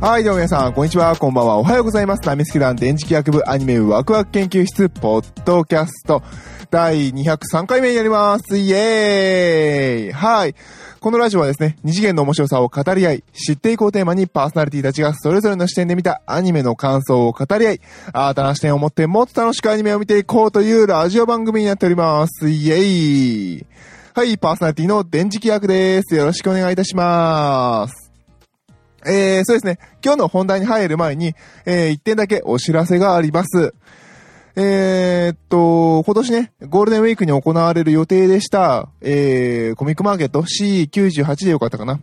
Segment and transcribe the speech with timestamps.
[0.00, 2.22] はい、どうも皆さん、こんにちは、こんばんは、おはようございます。
[2.26, 6.22] ナミスケ団電磁気学部アニメワクワク研究室、ポッドキャスト、
[6.70, 8.56] 第203回目になります。
[8.56, 10.54] イエーイはい。
[11.00, 17.80] このラジオはですね、二次元の面白さを語り合い、知っていこうテーマにパーソナリティたちがそれぞれの視点で見たアニメの感想を語り合い、
[18.10, 22.48] 新たな視点を持ってもっと楽しくアニメを見ていこうというラジオ番組になっております。
[22.48, 22.78] イエー
[23.58, 23.66] イ
[24.14, 26.14] はい、パーソナリティの電磁気学です。
[26.14, 27.99] よろしくお願いいたします。
[29.06, 29.78] えー、そうですね。
[30.04, 33.74] 今日の本題に入る前に、えー、一点だけお知らせがあります。
[34.56, 42.00] えー、っと、今年ね、ゴールデンウィークに行われる予定でした、えー、コミックマーケット C98 でよかったかな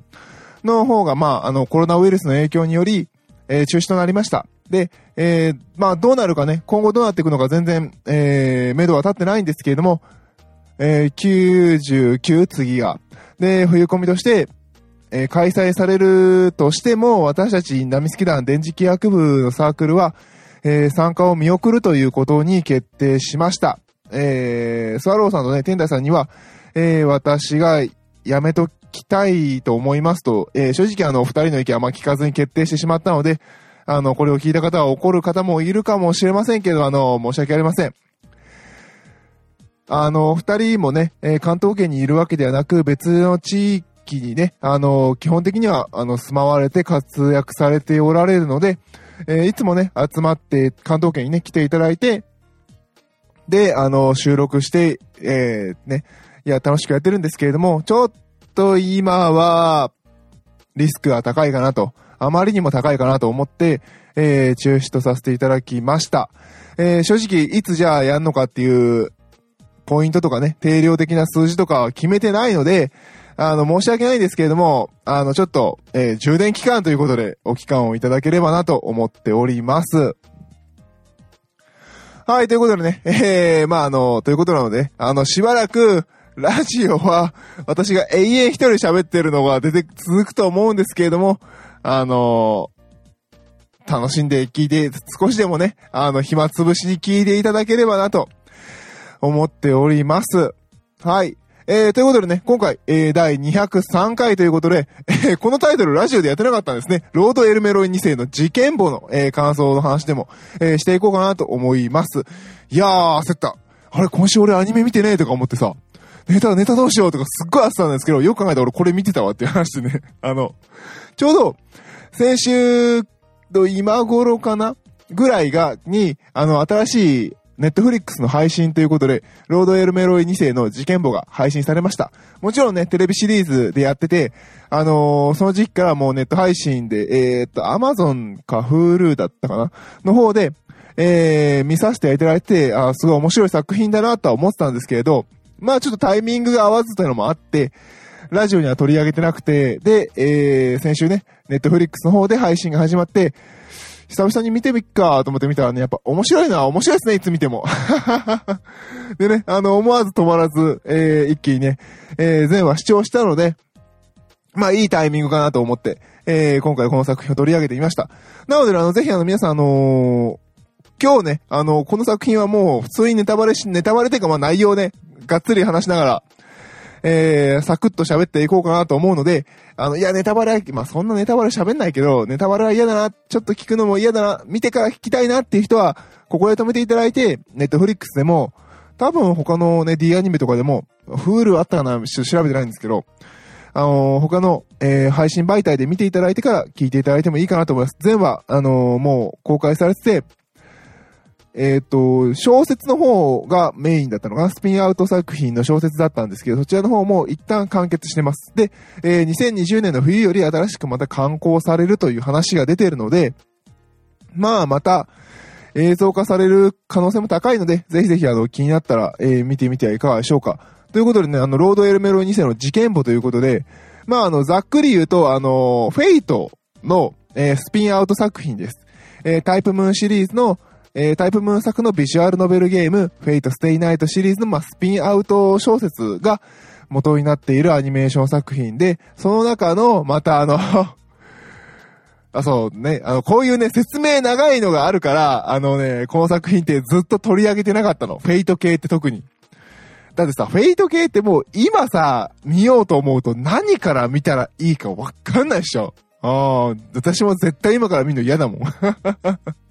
[0.63, 3.09] の方が、まあ、あの、コロナウイルスの影響により、
[3.48, 4.48] えー、中止となりました。
[4.70, 10.01] で、えー、まあ、どうなるかね、今後どうなっていくのか全然、えー、目処は立ってないんですけれども、
[10.79, 12.99] えー、99次が、
[13.39, 14.48] で、冬込みとして、
[15.11, 20.15] えー開催されるとしても、私たちナミスキ団電磁気学部のサークルは、
[20.63, 23.79] えー参加を見送るということに決定しました。
[24.12, 26.29] えースワローさんとね、天台さんには、
[26.76, 27.84] えー私が
[28.26, 33.39] やめときたいと思いますと、えー正直あの、二人の意見はま聞かずに決定してしまったので、
[33.85, 37.93] あの、これを聞いた方は怒る方もいるかもしれませんけど、あの、申し訳ありません。
[39.89, 43.85] あの、二人もね、えー関東圏にいるわけではなく、別の地域
[44.16, 48.80] にね、あの、基本的には、あの、住まわれて活躍されておられるので、
[49.27, 52.24] えーいつもね、集まって関東圏にね、来ていただいて、
[53.50, 56.04] で、あの、収録して、えーね、
[56.46, 58.12] いや、楽しくやってるんですけれども、ちょっ
[58.54, 59.91] と今は、
[60.76, 63.82] リスクが高いかなと、あまりにも高いかなと思って、
[64.16, 66.30] えー中止とさせていただきました。
[66.78, 69.12] えー正直、いつじゃあやんのかっていう、
[69.88, 72.91] ポイントとかね、定量的な数字とかは決めてないので、
[73.38, 80.16] あの、申し訳ないんですけれども、あの、ちょっと、えー充電期間ということで、お期間をいただければなと思っております。
[82.25, 87.34] はい、ということでね、えー、まあ、あの、ということなので、あの、しばらく、ラジオは、
[87.66, 91.40] 私が永遠一人喋ってるのが出て、続くと思うんですけれども、
[91.84, 92.69] あの
[93.88, 98.28] 楽しんで聞いて、少しでもね、あの、暇つぶしに聞いていただければなと、
[99.22, 100.53] 思っております。
[101.01, 101.38] はい。
[101.69, 107.03] えー、ということでね、今回、えー、第203回ということで、えー、このタイトルラジオでやってなかったんですね。
[107.11, 110.29] ロード・エルメロイ2世の事件簿の、えー、感想の話でも、
[110.61, 112.23] えー、していこうかなと思います。
[112.69, 113.57] いやー、焦った。
[113.91, 115.73] あれ、今週俺アニメ見てねえとか思ってさ、
[116.29, 120.55] ネタ、ネタどうしようとかすっごい焦ったんですけど、よく考えたら俺これ見てたわっていう話でね、 あの、
[121.17, 121.55] ちょうど、
[122.13, 123.01] 先週
[123.51, 124.78] の今頃かな
[125.11, 132.12] ぐらいが、に、あの、新しい、ネットフリックスの配信ということで、ロードエルメロイ2世の事件簿が配信されました。
[132.41, 134.31] もちろんね、テレビシリーズでやってて、
[134.69, 139.72] あのーその時期からもうネット配信で、えーっと、アマゾンか Hulu だったかな？
[140.03, 140.51] の方で、
[140.97, 145.25] えー、見させていただいて、あすごい面白い作品だなとは思ってたんですけれど、
[145.59, 147.72] まあちょっとタイミングが合わずというのもあって、
[148.29, 153.34] ラジオには取り上げてなくて、で、えー、先週ね、ネットフリックスの方で配信が始まって、
[154.07, 157.66] 久々に見てみっかと思って見たらね、やっぱ面白いのは面白いですね、いつ見ても。
[159.19, 161.78] でね、あの、思わず止まらず、えー、一気にね、
[162.17, 163.56] えー、全話視聴したので、
[164.53, 168.09] まあ、いいタイミングかなと思って、えー、今回この作品を取り上げてみました。
[168.47, 170.47] なので、あの、ぜひあの、皆さん、あのー
[171.00, 174.91] 今日ね、あの、この作品はもう普通にネタバレし、ネタバレというかまあ内容ね、
[175.28, 176.23] がっつり話しながら、
[177.03, 185.97] えー、サクッと喋っていこうかなと思うので、あの、いや、ネタバレ、まあ、そんなネタバレ喋んないけど、ネタバレは嫌だな、ちょっと聞くのも嫌だな、見てから聞きたいなっていう人は、
[186.30, 188.53] ここで止めていただいて、ネットフリックスでも、
[188.97, 193.06] 多分他のね、D アニメとかでも、フールあったかな、ちょっと調べてないんですけど、
[193.74, 197.96] あのー他の、えー配信媒体で見ていただいてから聞いていただいてもいいかなと思います。
[198.00, 200.24] 全話、あのーもう公開されてて、
[201.59, 204.50] えっ、と、小説の方がメインだったのかな？
[204.51, 208.53] スピンアウト作品の小説だったんですけど、そちらの方も一旦完結してます。
[208.56, 208.72] で、
[209.03, 213.34] えー2020年の冬より新しくまた刊行されるという話が出ているので、
[214.35, 215.09] まあまた
[215.73, 220.59] 映像化される可能性も高いので、ぜひぜひあの気になったら、えー見てみてはいかがでしょうか。
[220.93, 223.66] ということでね、あの、ロードエルメロ2世の事件簿ということで、
[224.05, 226.52] まああの、ざっくり言うと、あの、フェイト
[226.84, 228.79] の、えースピンアウト作品です。
[229.23, 230.59] えータイプムーンシリーズの、
[230.99, 236.41] えータイプムーン作のビジュアルノベルゲーム、フェイトステイナイトシリーズの、まあ、スピンアウト小説が
[236.90, 240.58] 元になっているアニメーション作品で、その中の、またあの、
[242.34, 248.17] あ、そうね、あの、こういうね、説明長いのがあるから、あのね、この作品ってずっと取り上げてなかったの。
[248.17, 249.23] フェイト系って特に。
[250.16, 255.93] だってさ、フェイト系ってもう今さ、見ようと思うと何から見たらいいかわかんないっしょ。
[256.24, 258.62] ああ、私も絶対今から見るの嫌だもん。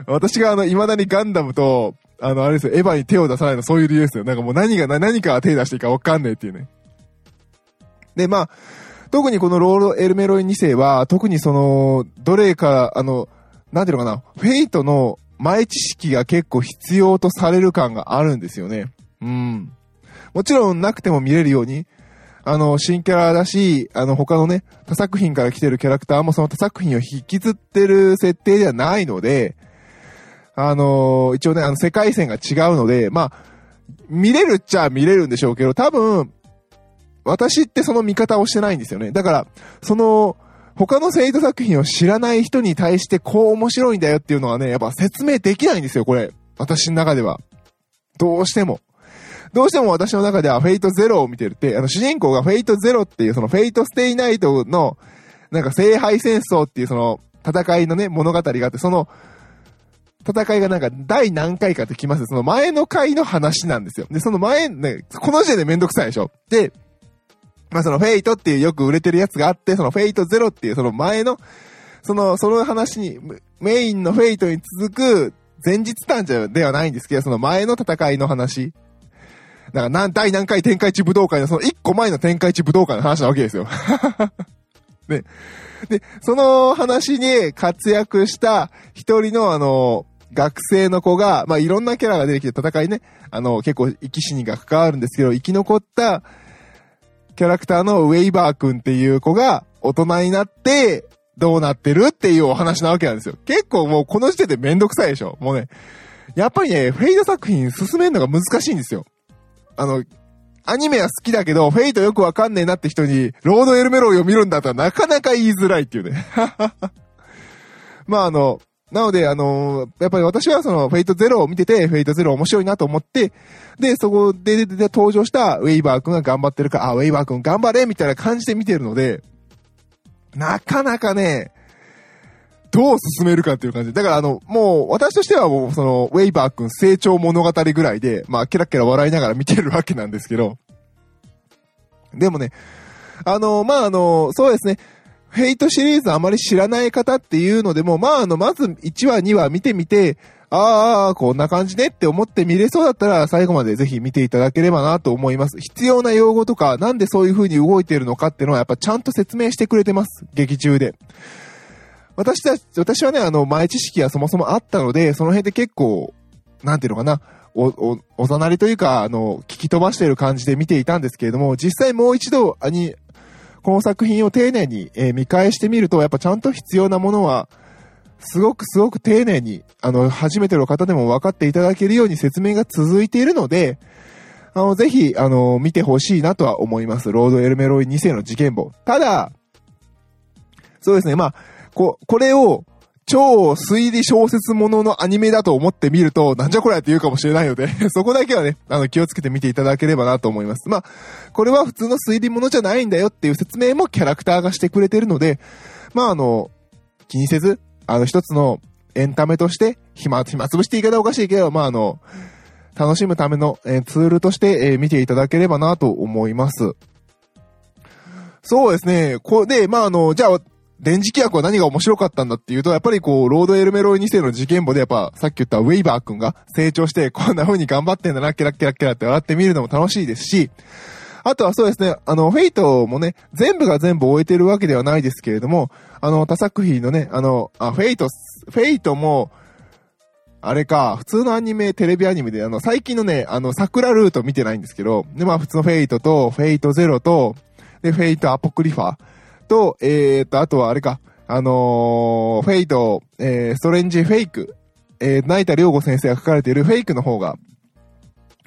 [0.06, 4.24] 私があの、未だにガンダムと、あの、あれですよ、エヴァに手を出さないのそういう理由ですよ。
[4.24, 6.68] なんかもう何が、何か手出していいかわかんないっていうね。
[8.14, 8.50] で、まあ、
[9.10, 13.28] 特にこのロード・エルメロイ2世は、特にその、どれか、あの、
[13.72, 18.86] なんていうのかな、フェイトの前知識が結構必要とされる感があるんですよね。
[19.20, 19.72] うん。
[20.34, 21.86] もちろんなくても見れるように、
[22.44, 29.56] あの、新キャラだし、あの、他のね、他作品から来てるキャラクターもその他作品を引きずってる設定ではないので、
[30.56, 33.32] あの一応ね、あの、世界線が違うので、まあ、
[34.08, 36.32] 見れるっちゃ見れるんでしょうけど、多分、
[37.24, 39.12] 私ってその見方をしてないんですよね。
[39.12, 39.46] だから、
[39.82, 40.36] その、
[40.74, 46.32] 他の生徒作品を知らない人に対してこう面白いんだよっていうのはね、やっぱ説明できないんですよ、これ。
[46.58, 47.40] 私の中では。
[48.18, 48.80] どうしても。
[49.52, 54.98] どうしても私の中ではフェイトゼロを見てるって、あの主人公がフェイトゼロっていうそのフェイトステイナイトの、
[55.50, 59.08] なんか聖杯戦争っていうその戦いのね、物語があって、その
[60.26, 62.26] 戦いがなんか第何回かって来ます。
[62.26, 64.06] その前の回の話なんですよ。
[64.10, 66.30] で、その前、ね、この時点でめんどくさいでしょ。
[66.48, 66.72] で、
[67.70, 71.38] まあそのフェイトっていうよく売れてるやつがあって、そのフェイトゼロっていうその前の、
[72.02, 73.18] その、その話に、
[73.60, 75.34] メインのフェイトに続く
[75.64, 78.72] 前日誕生ではないんですけど、その前の戦いの話。
[79.72, 83.66] だから何、第何回展開地武道会のその一個前の展開地武道会の話なわけですよ。
[85.08, 85.24] で、
[85.88, 93.00] で、その話に活躍した一人のあの、学生の子が、まあ、いろんなキャラが出てきて戦いね、
[93.30, 96.22] あの、結構生き死にが関わるんですけど、生き残った
[97.36, 101.04] キャラクターのウェイバー君っていう子が大人になって、
[101.38, 103.36] どうなってるっていうお話なわけなんですよ。
[103.44, 105.36] 結構もうこの時点でめんどくさいでしょ。
[105.40, 105.68] もうね、
[106.34, 109.04] やっぱりね、フェイト作品進めるのが難しいんですよ。
[109.76, 110.02] あの、
[110.64, 116.26] アニメは好きだけど、フェイトよくわかんねえなって人に、ロードエルメロイを見るんだったらなかなか言いづらいっていうね。
[118.06, 118.60] まああの、
[118.92, 123.32] なので、あのー、やっぱり私はその、フェイトゼロを見てて、フェイトゼロ面白いなと思って、
[123.80, 129.22] で、そこででで登場したウェイバー君が頑張ってるか、あ、ウェイバー君頑張れみたいな感じで見てるので、
[130.36, 131.50] なかなかね、
[132.70, 133.92] どう進めるかっていう感じ。
[133.92, 140.58] だからあの、もう、私としてはもう、その、ウェイバー君成長物語ぐらいで、まあ、キラキラ笑いながら見てるわけなんですけど、
[142.14, 142.50] でもね、
[143.24, 144.78] あの、まあ、あの、そうですね、
[145.36, 150.16] ヘイトシリーズあまり知らない方っていうのでも、まあ、あの、まず1話、2話見てみて、
[150.48, 155.58] ああ、こんな感じねって思って見れそうだったら、最後までぜひ見ていただければなと思います。
[155.58, 160.24] 必要な用語とか、なんでそういう風に動いているのかっていうのは、やっぱちゃんと説明してくれてます。
[160.34, 160.94] 劇中で。
[162.14, 166.14] 私たち、私はね、あの、前知識はそもそもあったので、その辺で結構、
[166.62, 167.20] なんていうのかな、
[167.54, 172.94] お、お、おざなりというか、あの、聞き飛ばしている感じで見ていたんですけれども、実際もう一度、あに、
[173.66, 177.48] この作品を丁寧に、え、見返してみると、やっぱちゃんと必要なものは、
[178.20, 183.80] すごくすごく丁寧に、あの、初めての方でも分かっていただけるように説明が続いているので、
[184.54, 187.10] あの、ぜひ、あの、見てほしいなとは思います。
[187.10, 188.70] ロード・エルメロイ2世の事件簿。
[188.84, 189.32] ただ、
[190.80, 191.34] そうですね、まあ、
[191.74, 192.62] こ、これを、
[193.06, 200.68] 超推理小説もののアニメだと思ってみると、なんじゃこりゃって言うかもしれないので そこだけはね、あの、気をつけて見ていただければなと思います。
[200.68, 200.84] まあ、
[201.32, 205.38] これは普通の推理ものじゃないんだよっていう説明もキャラクターがしてくれてるので、
[205.94, 206.50] まあ、あの、
[207.06, 208.60] 気にせず、あの、一つの
[208.96, 212.00] エンタメとして、暇、暇つぶして言い方おかしいけど、まあ、あの、
[212.74, 216.72] 楽しむための、ツールとして、見ていただければなと思います。
[218.42, 219.18] そうですね。
[219.22, 220.40] こで、まあ、あの、じゃあ、
[220.80, 230.50] 電磁気役は何が面白かったんだっていうと、やっぱりこう、ロードエルメロイ2世の事件簿でやっぱ、さっき言ったウェイバー君が成長して、こんな風に頑張ってんだな、キラキラキラって笑ってみるのも楽しいですし、
[231.24, 238.06] あとはそうですね、あの、フェイトもね、全部が全部終えてるわけではないですけれども、あの、他作品のね、あの、あ、フェイト、
[238.50, 239.30] フェイトも、
[240.40, 247.34] あれか、普通のアニメ、テレビアニメで、あの、最近のね、あの、桜ルート見てないんですけど、で、まあ普通のフェイトと、フェイトゼロと、
[247.82, 248.96] で、フェイトアポクリファ
[249.46, 254.54] と、えーと、あとはあれか、あのー、フェイト、えー、ストレンジフェイク、
[255.00, 257.36] えー、成田良吾先生が書かれているフェイクの方が、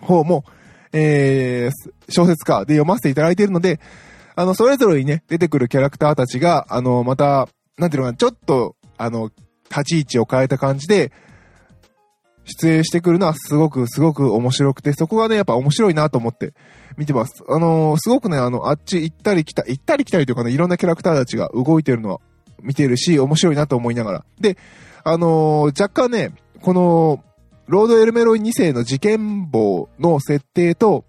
[0.02, 0.46] 方も、
[0.94, 3.80] えー、小説家で読ませていただいているので、
[4.36, 9.30] あの、それぞれにね、出てくるキャラクターたちが、あの、また、なんていうのかな、ちょっと、あの、
[9.70, 11.12] 立ち位置を変えた感じで、
[12.46, 16.54] 出演してくるのはすごく、すごく面白くて、そこがね、やっぱ面白いなと思って。
[17.00, 17.46] 見てます。
[17.48, 22.20] あのー、すごくね、あの、あっち行ったり来た、行ったり来たりというかね、いろんなキャラクターたちが動いてるのは
[22.62, 24.26] 見てるし、面白いなと思いながら。
[24.42, 24.58] で、
[25.06, 27.24] あのー、若干ね、この、
[27.68, 31.06] ロードエルメロイ2世の事件簿の設定と、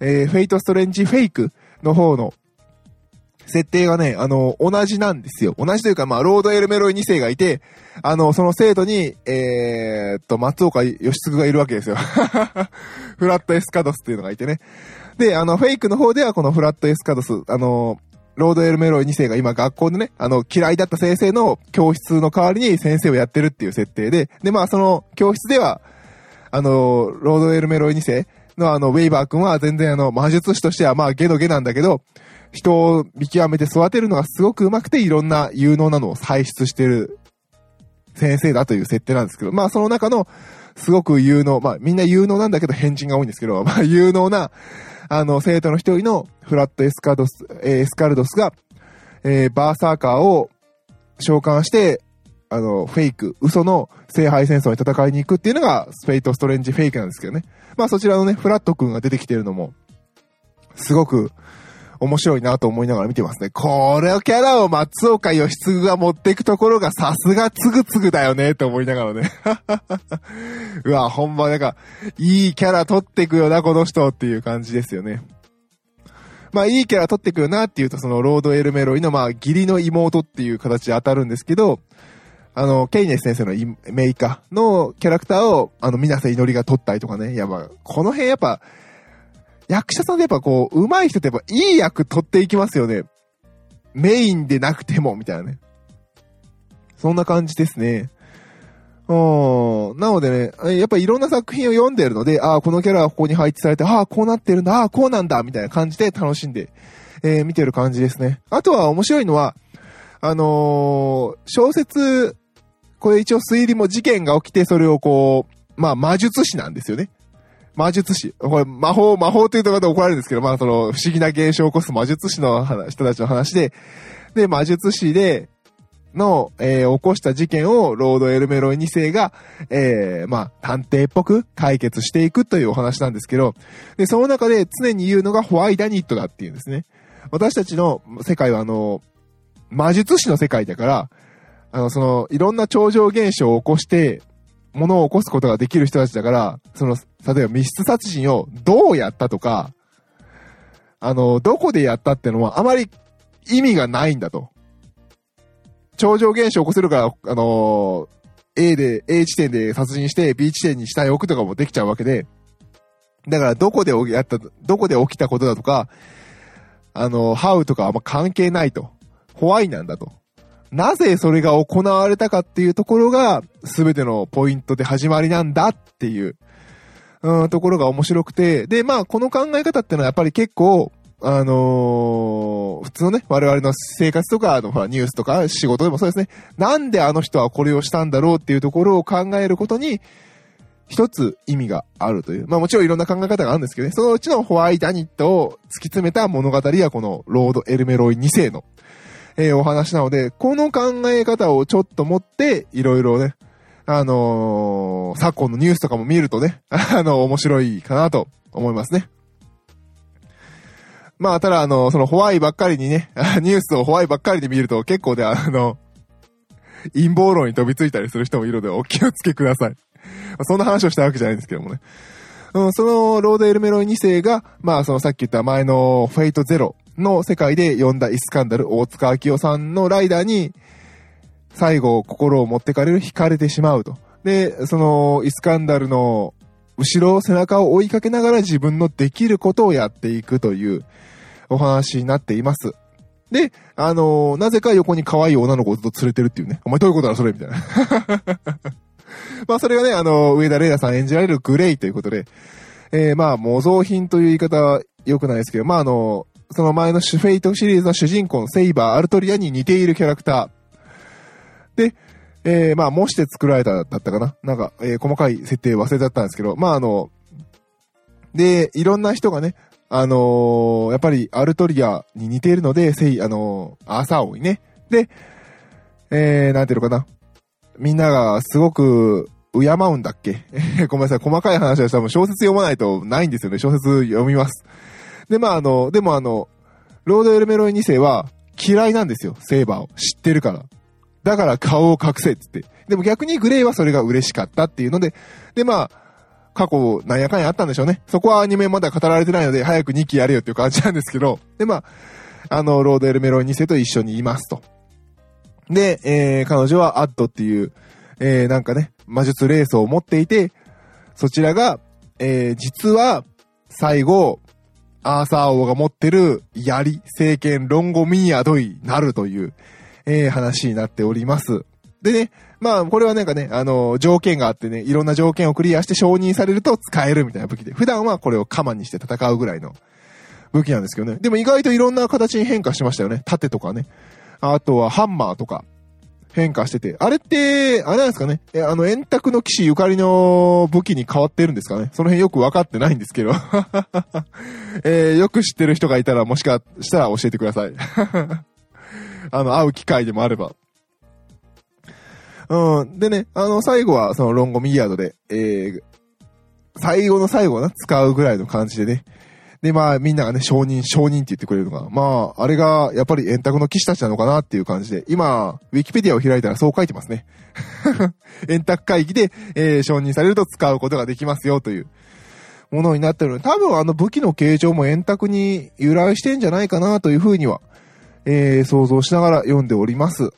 [0.00, 2.32] えー、フェイトストレンジフェイクの方の
[3.46, 5.54] 設定がね、あの、同じなんですよ。
[5.58, 7.60] 同じというか、まあ、ロードエルメロイ2世がいて、
[8.02, 11.96] あの、その生徒に、えー、っと、松岡義嗣がいるわけですよ。
[13.16, 14.60] フラットエスカドスっていうのがいてね。
[15.18, 17.98] で、あの、フェイクの方ではこのフラットエスカドス、あの、
[18.34, 25.80] ロードエルメロイ2世が今学校でね、あの、嫌いだった先生の教室の代わりに先生をやってるっていう設定で、で、まあ、その教室では、
[26.50, 28.26] あの、ロードエルメロイ2世
[28.58, 32.02] のあの、ウェイバー君は全然あの、魔術師としてはまあ、ゲのゲなんだけど、
[32.52, 37.18] 人を見極めて育てるのがすごく上手くて、いろんな有能なのを輩出してる
[38.14, 40.26] 先生だという設定なんですけど、まあ、その中の、
[40.74, 44.50] すごく有能、まあ、みんな有能なんだけど変人が多いんですけど、まあ、有能な、
[45.08, 48.52] あの、生徒の一人のフラットエスカルドス、えー、エスカルドスが、
[49.24, 50.50] えー、バーサーカーを
[51.18, 52.00] 召喚して、
[52.48, 57.44] あの、フェイク、嘘の聖杯戦争に戦いに行くっていうのが、スフェイトストレンジフェイクなんですけどね。
[57.76, 59.72] まあそちらのね、フラット君が出てきてるのも、
[60.76, 61.32] すごく
[62.00, 63.50] 面白いなと思いながら見てますね。
[63.50, 69.30] これをキャラを松岡義嗣が持っていくところがさすがつぐつぐだよねと思いながらね。
[70.84, 71.76] うわ、ほんまなんか、
[72.18, 75.22] いいキャラ取ってくよな、この人っていう感じですよね。
[76.52, 81.80] まあいいキャラ取ってくよなっていうと、そのロードエルメロイのまあ義理の妹っていう形で当たるんですけど、
[82.58, 87.34] あの、ケイネス先生のメイカのキャラクターを、あの、水瀬祈りが撮ったりとかね。
[87.34, 88.62] やっぱ、この辺やっぱ、
[89.68, 93.02] 役者さんでやっぱこう、上手い人ってやっぱいい役取っていきますよね。
[93.92, 95.58] メインでなくても、みたいなね。
[96.96, 98.08] そんな感じですね。
[99.06, 99.12] う
[99.94, 99.98] ん。
[99.98, 106.70] なのでね、やっぱいろんな作品を読んでるので、ああ、このキャラはここに配置されて、ああ、こうなってるんだ、ああ、こうなんだ、みたいな感じで楽しんで、
[107.22, 108.40] えー、見てる感じですね。
[108.48, 109.54] あとは面白いのは、
[110.22, 112.34] あのー、小説
[112.98, 117.10] これ一応推理も事件が起きて、それをこう、まあ魔術師なんですよね。
[117.74, 118.34] 魔術師。
[118.38, 123.72] これ魔法、魔法というとまた怒られるんですけど、まあその不思議な現象を起こす魔術師の人たちの話で、
[124.34, 125.48] で、魔術師で、
[126.16, 129.32] の、えー、起こした事件をロード・エルメロイ2世が、
[129.70, 133.54] えー、まあ、探偵っぽく解決していくというお話なんですけど、
[133.96, 136.86] で、その中で常に言うのがホワイダニットだっていうんですね。
[137.30, 139.02] 私たちの世界はあの、
[139.68, 141.10] 魔術師の世界だから、
[141.72, 144.22] あの、その、いろんな超常現象を起こして、
[144.72, 146.96] 物を起こすことができる人たちだから、その、
[147.26, 149.72] 例えば密室殺人をどうやったとか、
[151.00, 152.90] あの、どこでやったってのはあまり
[153.48, 154.50] 意味がないんだと。
[155.96, 158.08] 超常現象を起こせるから、あの
[158.54, 162.26] A で、A 地点で殺人して B 地点に死体を置くとかもできちゃうわけで、
[163.28, 165.88] だからどこでやった、どこで起きたことだとか、
[166.92, 168.90] あの、ハウとかあんま関係ないと。
[169.34, 170.12] ホワイなんだと。
[170.70, 176.36] なぜそれが行われたかっていうところが、すべてのポイントで始まりなんだっていう、
[177.22, 180.92] うん、ところが面白くて、で、まあ、この考え方っていうのはやっぱり結構、
[181.22, 186.28] あのー、普通のね、我々の生活とか、あの、ほら、ニュースとか仕事でもそうですね。
[186.58, 190.00] なんであの人はこれをしたんだろうっていうところを考えることに、
[190.88, 192.46] 一つ意味があるという。
[192.46, 193.92] まあもちろんいろんな考え方があるんですけどね。
[193.92, 198.62] そのうちのホワイトアニットを突き詰めた物語がこのロード・エルメロイ2世の
[199.36, 203.34] えー、お話なので、この考え方をちょっと持って、いろいろね、
[203.84, 209.08] あのー、昨今のニュースとかも見るとね、 あの、面白いかなと思いますね。
[211.18, 215.78] まあ、ただ、あの、そのホワイばっかりにね、 ニュースをホワイばっかりで見ると結構で、あの、
[216.94, 219.76] 陰謀論に飛びついたりする人もいるのでお気をつけください。
[220.42, 221.80] そんな話をしたわけじゃないんですけどもね。
[222.54, 230.52] うん、そのロードエルメロイ2世が、まあそのさっき言った前のフェイトゼロの世界で呼んだイスカンダル、大塚明夫さんのライダーに、
[231.54, 233.96] 最後心を持ってかれる、惹かれてしまうと。
[234.24, 236.34] で、そのイスカンダルの
[236.76, 240.84] 後ろ、背中を追いかけながら自分のできることをやっていくという
[241.48, 242.72] お話になっています。
[243.30, 246.60] で、あのー、なぜか横に可愛い女の子をずっと連れてるっていうね。
[246.64, 247.32] お前どういうことだそれ？
[247.32, 247.56] みたいな。
[249.48, 252.26] まあそれがね、あのー、上田玲奈さん演じられるグレイということで、
[252.92, 261.90] えー、まあ模造品という言い方は良くないですけど、まああのその前のシュフェイトシリーズの主人公のセイバー、アルトリアに似ているキャラクター。
[261.90, 261.94] で、
[262.44, 267.10] えー、まあ、模して作られただったかななんか、えー、細かい設定忘れちゃったんですけど、まあ、あの、
[268.34, 269.54] で、いろんな人がね、
[269.88, 274.60] あのー、やっぱりアルトリアに似ているので、セイ、あのー、アーサー王にね。
[274.90, 275.08] で、
[276.10, 277.06] えー、なんていうのかな。
[277.78, 280.44] みんながすごく、敬うんだっけ？
[280.88, 283.58] ごめんなさい、細かい話はしたら小説読まないとないんですよね。
[283.58, 284.64] 小説読みます。
[285.28, 286.48] で、まああの、でもあの、
[287.04, 288.26] ロードエルメロイ2世は
[288.60, 289.88] 嫌いなんですよ、セーバーを。
[289.96, 290.64] 知ってるから。
[291.22, 292.76] だから顔を隠せって言って。
[292.88, 295.14] でも逆にグレイはそれが嬉しかったっていうので、
[295.54, 295.90] でまあ、
[296.54, 298.00] 過去なんやかんやあったんでしょうね。
[298.06, 301.84] そこはアニメまだ語られてないので、早く2期やれよっていう感じなんですけど、でまあ、
[302.48, 304.62] あの、ロードエルメロイ2世と一緒にいますと。
[305.68, 307.72] で、えー、彼女はアッドっていう、
[308.20, 310.52] えー、なんかね、魔術レースを持っていて、
[311.14, 311.80] そちらが、
[312.18, 313.24] えー、実は、
[313.68, 314.40] 最後、
[315.06, 319.52] アーサー王が持ってる槍、聖剣、ロンゴミーアドイなるという、
[320.04, 321.64] えー、話になっております。
[322.02, 329.74] でね、まあ、これはなんかね、あの、条件があってね、いろんな条件をクリアして承認されると使えるみたいな武器で、普段はこれを鎌にして戦うぐらいの
[330.52, 331.18] 武器なんですけどね。
[331.20, 333.22] でも意外といろんな形に変化しましたよね。
[333.24, 333.86] 盾とかね。
[334.40, 335.64] あとはハンマーとか
[336.36, 336.96] 変化してて。
[336.98, 338.40] あれって、あれなんですかね。
[338.52, 341.90] え、あの、円卓の騎士ゆかりの武器に変わってるんですかね。
[341.94, 343.32] その辺よくわかってないんですけど。
[344.84, 347.72] えー、よく知ってる人がいたらもしかしたら教えてください。
[349.32, 350.52] あの、会う機会でもあれば。
[352.48, 352.98] うん。
[352.98, 355.80] でね、あの、最後はそのロンゴミヤードで、えー、
[356.76, 359.04] 最後の最後な、使うぐらいの感じでね。
[359.66, 367.26] で、まあ、みんながね、承認、承認って言ってくれるのが、まあ、あれが、やっぱり円卓の騎士たちなのかなっていう感じで、今、ウィキペディアを開いたらそう書いてますね。
[368.48, 371.88] 円卓会議で、えー、承認されると使うことができますよという
[372.70, 377.60] ものになってるので、多分あの武器の形状も円卓に由来してんじゃないかなというふうには、
[378.24, 380.30] えー、想像しながら読んでおります。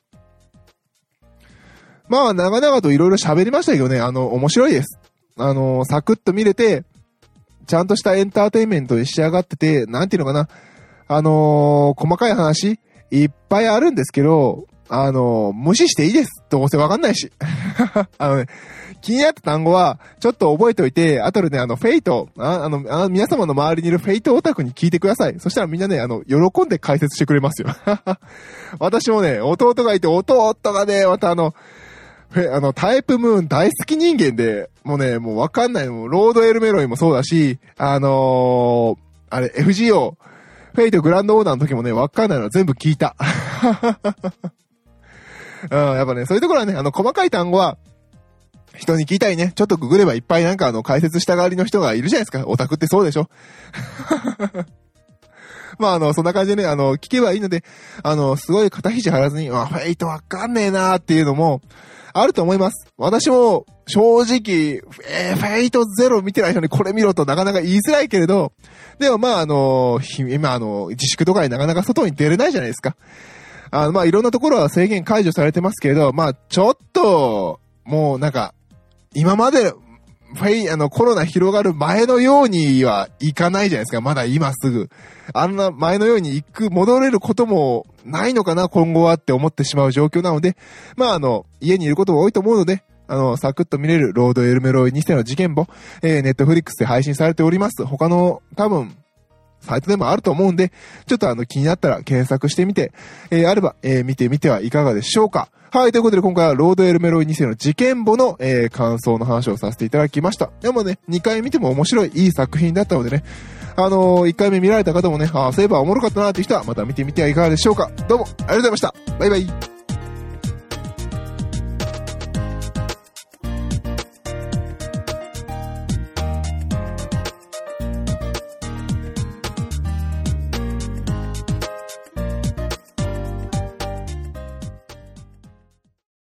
[2.08, 4.98] まあ、長々といろいろ喋りましたけどね、あの、面白いです。
[5.36, 6.84] あの、サクッと見れて、
[7.68, 10.48] ちゃんとしたエンターテインメントに仕上がってて、なんていうのかな。
[11.06, 16.42] あのー、細かい話、いっぱいあるんですけど、あのー、無視していいです。
[16.48, 17.30] どうせわかんないし。
[18.16, 18.46] あのね、
[19.02, 25.38] 気になった単語は、ちょっと覚えておいて、後でね、あの、フェイト、あ、あの皆様の周りにいるフェイトオタクに聞いてください。
[25.38, 27.68] そしたらみんなね、あの、喜んで解説してくれますよ。
[28.80, 31.54] 私もね、弟がいて、弟がね、またあの、
[32.30, 35.88] フェあの、タイプムーン大好き人間で、もうね、もうわかんない。
[35.88, 40.16] もうロードエルメロイもそうだし、あのー、あれ、FGO、
[40.74, 43.16] フェイトグランドオーダーの時もね、わかんないの全部聞いた。
[45.70, 47.78] うん、やっぱね、そういうところはね、あの、細かい単語は、
[48.76, 49.52] 人に聞きたいね。
[49.56, 52.44] ちょっとググればいっぱいなんかあの、解説したがりの人がいるじゃないですか。
[52.46, 53.28] オタクってそうでしょ
[55.78, 57.64] まあ、あの、そんな感じでね、あの、聞けばいいので、
[58.02, 61.60] あの、すごい肩肘張らずに、あ、フェイトわかんねえなーっていうのも、
[62.12, 62.86] あると思います。
[62.96, 68.52] 私も、正直、えー、フェイトゼロ見てない人にこれ見ろとなかなか言いづらいけれど、
[68.98, 72.96] でもまああの、今あの、自粛とかになかなか外に出れないじゃないですか。
[73.70, 78.54] あの、まあいろんなところは制限解除されてますけれど、まあちょっと、もうなんか、
[79.14, 79.72] 今まで、
[80.34, 84.00] フェイ、あの、コロナ広がる前のようにはいかないじゃないですか。
[84.00, 84.90] まだ今すぐ。
[85.32, 90.56] あんな前のように行く、戻れることもないのかな、今後はって思ってしまう状況なので、
[90.96, 95.66] まあ、あの、家にいることが多いと思うので、あの、サクッと見れるロードエルメロイ2世の事件簿、
[96.02, 97.84] えー、ネットフリックスで配信されております。
[97.86, 98.94] 他の、多分、
[99.60, 100.72] サイトでもあると思うんで、
[101.06, 102.92] ちょっとあの気になったら検索してみて、
[103.30, 105.48] えー、あれば、えー、見てみてはいかがでしょうか。
[105.70, 110.50] はい、ということで今回はロードエルメロイ2世の事件簿の、えー、感想の話をさせていただきました。
[110.62, 113.22] でもね、2回見ても面白い、いい作品だったのでね、
[113.76, 117.90] あのー、1回目見られた方もね、ああ、そういえばおもろかったなっていう人はまた見てみてはいかがでしょうか。
[118.08, 118.94] どうも、ありがとうございました。
[119.18, 119.77] バイバイ。